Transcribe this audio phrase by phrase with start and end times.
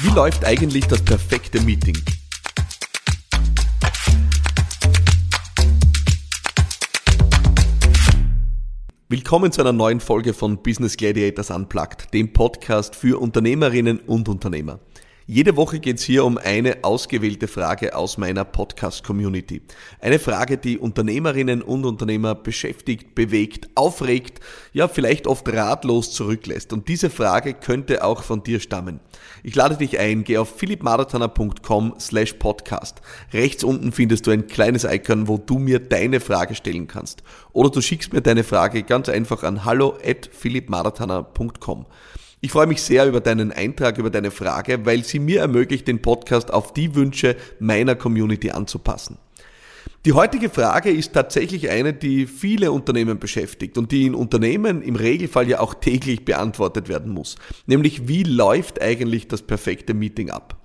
[0.00, 1.96] Wie läuft eigentlich das perfekte Meeting?
[9.08, 14.78] Willkommen zu einer neuen Folge von Business Gladiators Unplugged, dem Podcast für Unternehmerinnen und Unternehmer.
[15.30, 19.60] Jede Woche geht es hier um eine ausgewählte Frage aus meiner Podcast-Community.
[20.00, 24.40] Eine Frage, die Unternehmerinnen und Unternehmer beschäftigt, bewegt, aufregt,
[24.72, 26.72] ja vielleicht oft ratlos zurücklässt.
[26.72, 29.00] Und diese Frage könnte auch von dir stammen.
[29.42, 33.02] Ich lade dich ein, geh auf philippmarathoner.com slash podcast.
[33.30, 37.22] Rechts unten findest du ein kleines Icon, wo du mir deine Frage stellen kannst.
[37.52, 41.84] Oder du schickst mir deine Frage ganz einfach an hallo at philippmarathoner.com.
[42.40, 46.00] Ich freue mich sehr über deinen Eintrag, über deine Frage, weil sie mir ermöglicht, den
[46.00, 49.18] Podcast auf die Wünsche meiner Community anzupassen.
[50.04, 54.94] Die heutige Frage ist tatsächlich eine, die viele Unternehmen beschäftigt und die in Unternehmen im
[54.94, 57.36] Regelfall ja auch täglich beantwortet werden muss.
[57.66, 60.57] Nämlich, wie läuft eigentlich das perfekte Meeting ab?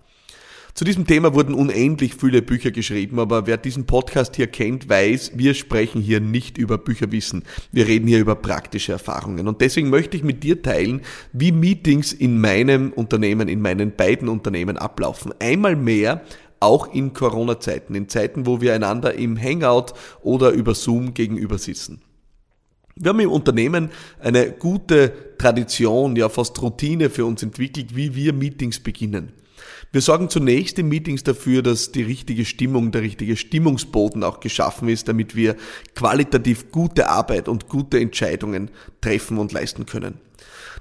[0.76, 5.34] Zu diesem Thema wurden unendlich viele Bücher geschrieben, aber wer diesen Podcast hier kennt, weiß,
[5.36, 7.44] wir sprechen hier nicht über Bücherwissen.
[7.72, 9.48] Wir reden hier über praktische Erfahrungen.
[9.48, 14.28] Und deswegen möchte ich mit dir teilen, wie Meetings in meinem Unternehmen, in meinen beiden
[14.28, 15.31] Unternehmen ablaufen.
[15.39, 16.23] Einmal mehr
[16.59, 22.02] auch in Corona-Zeiten, in Zeiten, wo wir einander im Hangout oder über Zoom gegenüber sitzen.
[22.95, 28.33] Wir haben im Unternehmen eine gute Tradition, ja fast Routine für uns entwickelt, wie wir
[28.33, 29.33] Meetings beginnen.
[29.94, 34.89] Wir sorgen zunächst in Meetings dafür, dass die richtige Stimmung, der richtige Stimmungsboden auch geschaffen
[34.89, 35.55] ist, damit wir
[35.94, 38.71] qualitativ gute Arbeit und gute Entscheidungen
[39.04, 40.20] treffen und leisten können.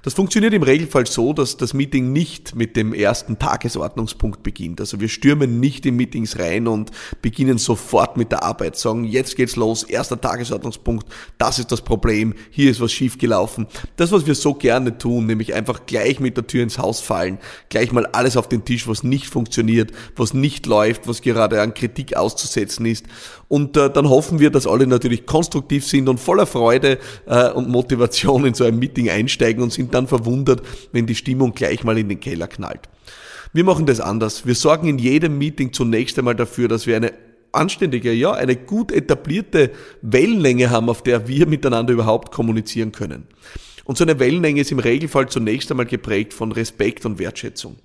[0.03, 4.81] Das funktioniert im Regelfall so, dass das Meeting nicht mit dem ersten Tagesordnungspunkt beginnt.
[4.81, 9.37] Also wir stürmen nicht in Meetings rein und beginnen sofort mit der Arbeit, sagen, jetzt
[9.37, 11.06] geht's los, erster Tagesordnungspunkt,
[11.39, 13.69] das ist das Problem, hier ist was schiefgelaufen.
[13.97, 17.39] Das, was wir so gerne tun, nämlich einfach gleich mit der Tür ins Haus fallen,
[17.69, 21.75] gleich mal alles auf den Tisch, was nicht funktioniert, was nicht läuft, was gerade an
[21.75, 23.07] Kritik auszusetzen ist.
[23.53, 27.68] Und äh, dann hoffen wir, dass alle natürlich konstruktiv sind und voller Freude äh, und
[27.68, 31.98] Motivation in so ein Meeting einsteigen und sind dann verwundert, wenn die Stimmung gleich mal
[31.98, 32.89] in den Keller knallt.
[33.52, 34.46] Wir machen das anders.
[34.46, 37.13] Wir sorgen in jedem Meeting zunächst einmal dafür, dass wir eine
[37.52, 43.27] anständige, ja, eine gut etablierte Wellenlänge haben, auf der wir miteinander überhaupt kommunizieren können.
[43.84, 47.77] Und so eine Wellenlänge ist im Regelfall zunächst einmal geprägt von Respekt und Wertschätzung.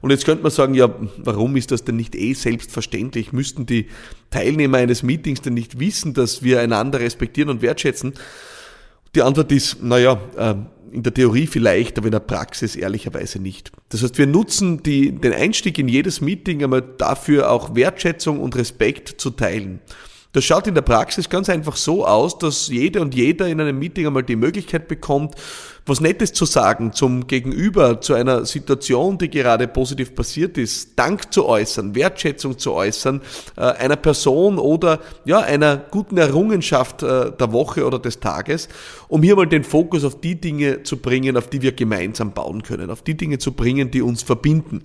[0.00, 3.32] Und jetzt könnte man sagen, ja, warum ist das denn nicht eh selbstverständlich?
[3.32, 3.86] Müssten die
[4.30, 8.14] Teilnehmer eines Meetings denn nicht wissen, dass wir einander respektieren und wertschätzen?
[9.14, 13.72] Die Antwort ist, naja, ähm, in der Theorie vielleicht, aber in der Praxis ehrlicherweise nicht.
[13.88, 18.56] Das heißt, wir nutzen die, den Einstieg in jedes Meeting einmal dafür, auch Wertschätzung und
[18.56, 19.80] Respekt zu teilen.
[20.36, 23.78] Das schaut in der Praxis ganz einfach so aus, dass jede und jeder in einem
[23.78, 25.34] Meeting einmal die Möglichkeit bekommt,
[25.86, 31.32] was Nettes zu sagen zum Gegenüber, zu einer Situation, die gerade positiv passiert ist, Dank
[31.32, 33.22] zu äußern, Wertschätzung zu äußern,
[33.56, 38.68] äh, einer Person oder ja, einer guten Errungenschaft äh, der Woche oder des Tages,
[39.08, 42.62] um hier mal den Fokus auf die Dinge zu bringen, auf die wir gemeinsam bauen
[42.62, 44.82] können, auf die Dinge zu bringen, die uns verbinden.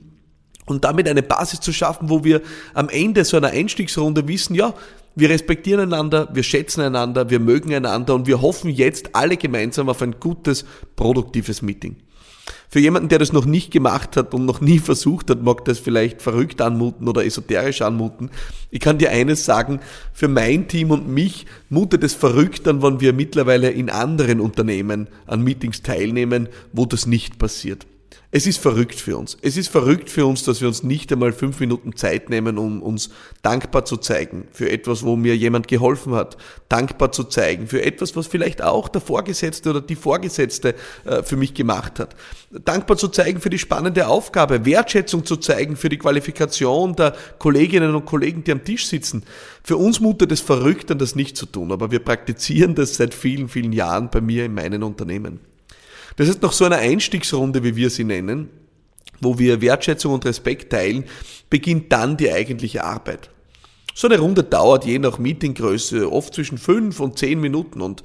[0.65, 2.41] Und damit eine Basis zu schaffen, wo wir
[2.73, 4.73] am Ende so einer Einstiegsrunde wissen, ja,
[5.15, 9.89] wir respektieren einander, wir schätzen einander, wir mögen einander und wir hoffen jetzt alle gemeinsam
[9.89, 11.97] auf ein gutes, produktives Meeting.
[12.69, 15.79] Für jemanden, der das noch nicht gemacht hat und noch nie versucht hat, mag das
[15.79, 18.29] vielleicht verrückt anmuten oder esoterisch anmuten.
[18.69, 19.81] Ich kann dir eines sagen,
[20.13, 25.07] für mein Team und mich mutet es verrückt an, wenn wir mittlerweile in anderen Unternehmen
[25.27, 27.85] an Meetings teilnehmen, wo das nicht passiert.
[28.33, 29.37] Es ist verrückt für uns.
[29.41, 32.81] Es ist verrückt für uns, dass wir uns nicht einmal fünf Minuten Zeit nehmen, um
[32.81, 33.09] uns
[33.41, 36.37] dankbar zu zeigen für etwas, wo mir jemand geholfen hat.
[36.69, 41.35] Dankbar zu zeigen für etwas, was vielleicht auch der Vorgesetzte oder die Vorgesetzte äh, für
[41.35, 42.15] mich gemacht hat.
[42.51, 44.65] Dankbar zu zeigen für die spannende Aufgabe.
[44.65, 49.23] Wertschätzung zu zeigen für die Qualifikation der Kolleginnen und Kollegen, die am Tisch sitzen.
[49.61, 51.73] Für uns mutet es verrückt an, das nicht zu tun.
[51.73, 55.50] Aber wir praktizieren das seit vielen, vielen Jahren bei mir in meinen Unternehmen.
[56.15, 58.49] Das ist nach so einer Einstiegsrunde, wie wir sie nennen,
[59.21, 61.05] wo wir Wertschätzung und Respekt teilen,
[61.49, 63.29] beginnt dann die eigentliche Arbeit.
[63.93, 68.03] So eine Runde dauert je nach Meetinggröße oft zwischen fünf und zehn Minuten und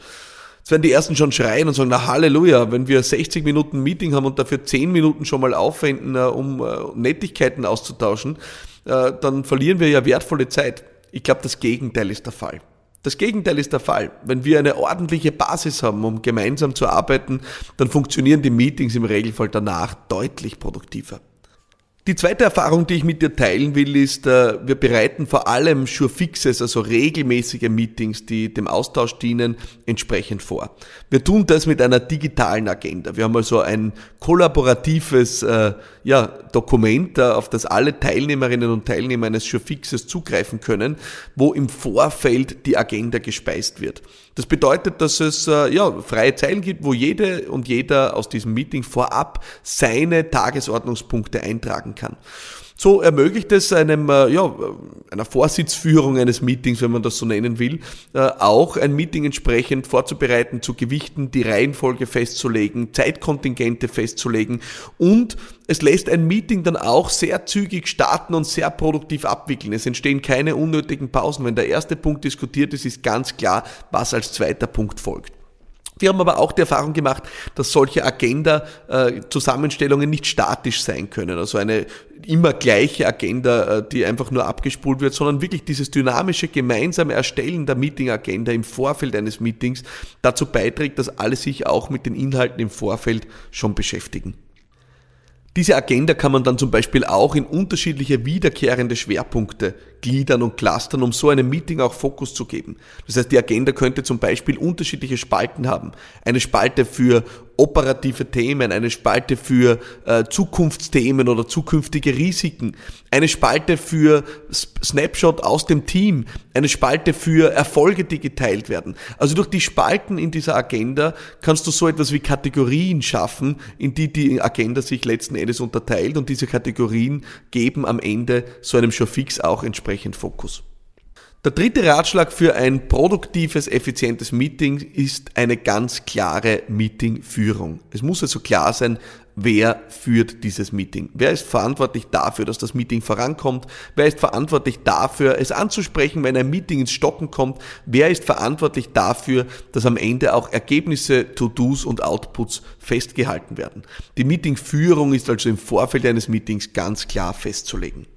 [0.67, 4.17] Jetzt werden die ersten schon schreien und sagen, na Halleluja, wenn wir 60 Minuten Meeting
[4.17, 6.67] haben und dafür 10 Minuten schon mal aufwenden, äh, um äh,
[6.97, 8.37] Nettigkeiten auszutauschen,
[8.85, 10.82] äh, dann verlieren wir ja wertvolle Zeit.
[11.12, 12.61] Ich glaube, das Gegenteil ist der Fall.
[13.06, 14.11] Das Gegenteil ist der Fall.
[14.25, 17.41] Wenn wir eine ordentliche Basis haben, um gemeinsam zu arbeiten,
[17.76, 21.20] dann funktionieren die Meetings im Regelfall danach deutlich produktiver.
[22.06, 25.88] Die zweite Erfahrung, die ich mit dir teilen will, ist, äh, wir bereiten vor allem
[25.88, 29.56] Sure Fixes, also regelmäßige Meetings, die dem Austausch dienen,
[29.87, 30.76] entsprechend vor.
[31.11, 33.17] Wir tun das mit einer digitalen Agenda.
[33.17, 35.73] Wir haben also ein kollaboratives äh,
[36.05, 40.94] ja, Dokument, äh, auf das alle Teilnehmerinnen und Teilnehmer eines Sure Fixes zugreifen können,
[41.35, 44.02] wo im Vorfeld die Agenda gespeist wird.
[44.37, 48.53] Das bedeutet, dass es äh, ja, freie Zeilen gibt, wo jede und jeder aus diesem
[48.55, 52.17] Meeting vorab seine Tagesordnungspunkte eintragen kann.
[52.78, 54.55] So ermöglicht es einem, äh, ja,
[55.11, 57.81] einer Vorsitzführung eines Meetings, wenn man das so nennen will,
[58.12, 64.61] äh, auch ein Meeting entsprechend vorzubereiten, zu gewichten, die Reihenfolge festzulegen, Zeitkontingente festzulegen
[64.99, 65.37] und
[65.69, 69.73] es lässt ein Meeting dann auch sehr zügig starten und sehr produktiv abwickeln.
[69.73, 71.44] Es entstehen keine unnötigen Pausen.
[71.44, 75.32] Wenn der erste Punkt diskutiert ist, ist ganz klar, was als zweiter Punkt folgt.
[75.98, 77.22] Wir haben aber auch die Erfahrung gemacht,
[77.54, 81.38] dass solche Agenda-Zusammenstellungen nicht statisch sein können.
[81.38, 81.87] Also eine
[82.26, 87.64] immer gleiche Agenda, äh, die einfach nur abgespult wird, sondern wirklich dieses dynamische gemeinsame Erstellen
[87.64, 89.84] der Meeting-Agenda im Vorfeld eines Meetings
[90.20, 94.34] dazu beiträgt, dass alle sich auch mit den Inhalten im Vorfeld schon beschäftigen.
[95.56, 101.03] Diese Agenda kann man dann zum Beispiel auch in unterschiedliche wiederkehrende Schwerpunkte gliedern und clustern,
[101.03, 102.76] um so einem Meeting auch Fokus zu geben.
[103.06, 105.93] Das heißt, die Agenda könnte zum Beispiel unterschiedliche Spalten haben.
[106.26, 107.25] Eine Spalte für
[107.56, 112.76] operative Themen, eine Spalte für äh, Zukunftsthemen oder zukünftige Risiken,
[113.11, 118.97] eine Spalte für Snapshot aus dem Team, eine Spalte für Erfolge, die geteilt werden.
[119.19, 123.94] Also durch die Spalten in dieser Agenda kannst du so etwas wie Kategorien schaffen, in
[123.94, 128.93] die die Agenda sich letzten Endes unterteilt und diese Kategorien geben am Ende so einem
[128.93, 130.62] Showfix auch entsprechend entsprechend Fokus.
[131.46, 137.78] Der dritte Ratschlag für ein produktives, effizientes Meeting ist eine ganz klare Meetingführung.
[137.93, 138.98] Es muss also klar sein,
[139.37, 141.08] wer führt dieses Meeting?
[141.14, 143.69] Wer ist verantwortlich dafür, dass das Meeting vorankommt?
[143.94, 147.62] Wer ist verantwortlich dafür, es anzusprechen, wenn ein Meeting ins Stocken kommt?
[147.84, 153.82] Wer ist verantwortlich dafür, dass am Ende auch Ergebnisse, To-Dos und Outputs festgehalten werden?
[154.19, 158.08] Die Meetingführung ist also im Vorfeld eines Meetings ganz klar festzulegen.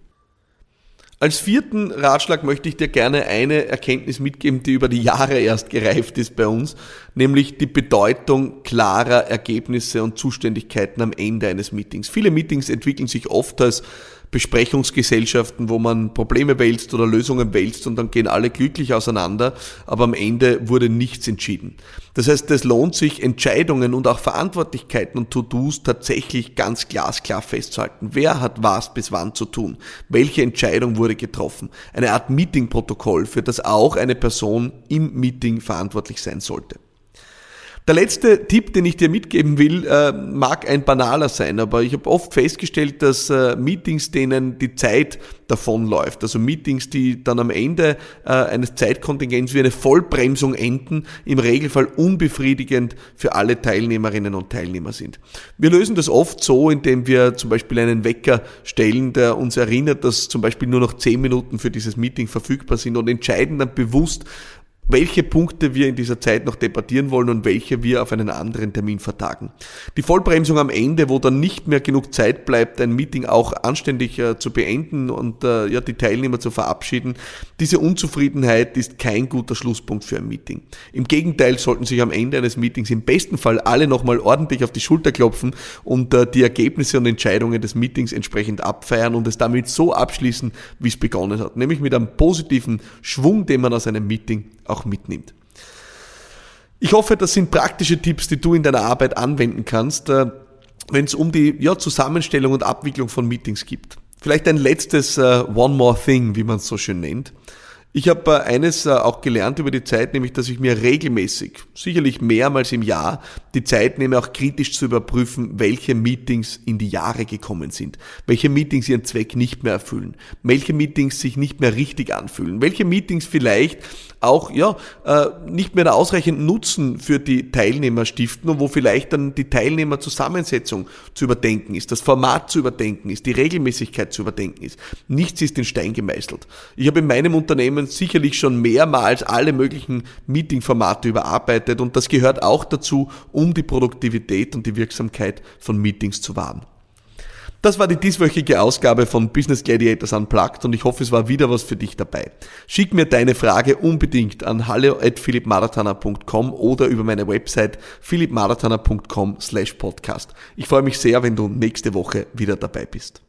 [1.21, 5.69] Als vierten Ratschlag möchte ich dir gerne eine Erkenntnis mitgeben, die über die Jahre erst
[5.69, 6.77] gereift ist bei uns,
[7.13, 12.07] nämlich die Bedeutung klarer Ergebnisse und Zuständigkeiten am Ende eines Meetings.
[12.07, 13.83] Viele Meetings entwickeln sich oft als
[14.31, 19.53] Besprechungsgesellschaften, wo man Probleme wälzt oder Lösungen wälzt und dann gehen alle glücklich auseinander,
[19.85, 21.75] aber am Ende wurde nichts entschieden.
[22.13, 28.09] Das heißt, es lohnt sich, Entscheidungen und auch Verantwortlichkeiten und To-Dos tatsächlich ganz glasklar festzuhalten.
[28.11, 29.77] Wer hat was bis wann zu tun?
[30.09, 31.69] Welche Entscheidung wurde getroffen?
[31.93, 36.79] Eine Art Meetingprotokoll, für das auch eine Person im Meeting verantwortlich sein sollte.
[37.89, 41.94] Der letzte Tipp, den ich dir mitgeben will, äh, mag ein banaler sein, aber ich
[41.94, 47.50] habe oft festgestellt, dass äh, Meetings, denen die Zeit davonläuft, also Meetings, die dann am
[47.50, 54.51] Ende äh, eines Zeitkontingents wie eine Vollbremsung enden, im Regelfall unbefriedigend für alle Teilnehmerinnen und
[54.51, 55.19] Teilnehmer sind.
[55.57, 60.03] Wir lösen das oft so, indem wir zum Beispiel einen Wecker stellen, der uns erinnert,
[60.03, 63.74] dass zum Beispiel nur noch zehn Minuten für dieses Meeting verfügbar sind und entscheiden dann
[63.74, 64.25] bewusst,
[64.89, 68.74] welche Punkte wir in dieser Zeit noch debattieren wollen und welche wir auf einen anderen
[68.74, 69.51] Termin vertagen.
[69.95, 74.18] Die Vollbremsung am Ende, wo dann nicht mehr genug Zeit bleibt, ein Meeting auch anständig
[74.18, 77.13] äh, zu beenden und äh, ja, die Teilnehmer zu verabschieden,
[77.59, 80.62] diese Unzufriedenheit ist kein guter Schlusspunkt für ein Meeting.
[80.92, 84.71] Im Gegenteil sollten sich am Ende eines Meetings im besten Fall alle nochmal ordentlich auf
[84.71, 89.38] die Schulter klopfen und äh, die Ergebnisse und Entscheidungen des Meetings entsprechend abfeiern und es
[89.38, 93.85] damit so abschließen, wie es begonnen hat, nämlich mit einem positiven Schwung, den man aus
[93.85, 95.33] einem Meeting auch mitnimmt.
[96.80, 100.28] Ich hoffe, das sind praktische Tipps, die du in deiner Arbeit anwenden kannst, äh,
[100.92, 103.97] wenn es um die ja, Zusammenstellung und Abwicklung von Meetings gibt.
[104.21, 107.33] Vielleicht ein letztes uh, One More Thing, wie man es so schön nennt.
[107.91, 111.53] Ich habe äh, eines äh, auch gelernt über die Zeit, nämlich dass ich mir regelmäßig,
[111.73, 113.23] sicherlich mehrmals im Jahr,
[113.55, 118.47] die Zeit nehme, auch kritisch zu überprüfen, welche Meetings in die Jahre gekommen sind, welche
[118.47, 123.25] Meetings ihren Zweck nicht mehr erfüllen, welche Meetings sich nicht mehr richtig anfühlen, welche Meetings
[123.25, 123.79] vielleicht
[124.21, 129.33] auch ja, äh, nicht mehr ausreichend Nutzen für die Teilnehmer stiften und wo vielleicht dann
[129.33, 134.77] die Teilnehmerzusammensetzung zu überdenken ist, das Format zu überdenken ist, die Regelmäßigkeit zu überdenken ist.
[135.07, 136.47] Nichts ist in Stein gemeißelt.
[136.75, 142.44] Ich habe in meinem Unternehmen sicherlich schon mehrmals alle möglichen Meeting-Formate überarbeitet und das gehört
[142.44, 146.66] auch dazu, um die Produktivität und die Wirksamkeit von Meetings zu wahren.
[147.62, 151.50] Das war die dieswöchige Ausgabe von Business Gladiators Unplugged und ich hoffe, es war wieder
[151.50, 152.31] was für dich dabei.
[152.68, 160.33] Schick mir deine Frage unbedingt an hallo@philippmarathoner.com oder über meine Website philippmarathoner.com slash podcast.
[160.56, 163.21] Ich freue mich sehr, wenn du nächste Woche wieder dabei bist.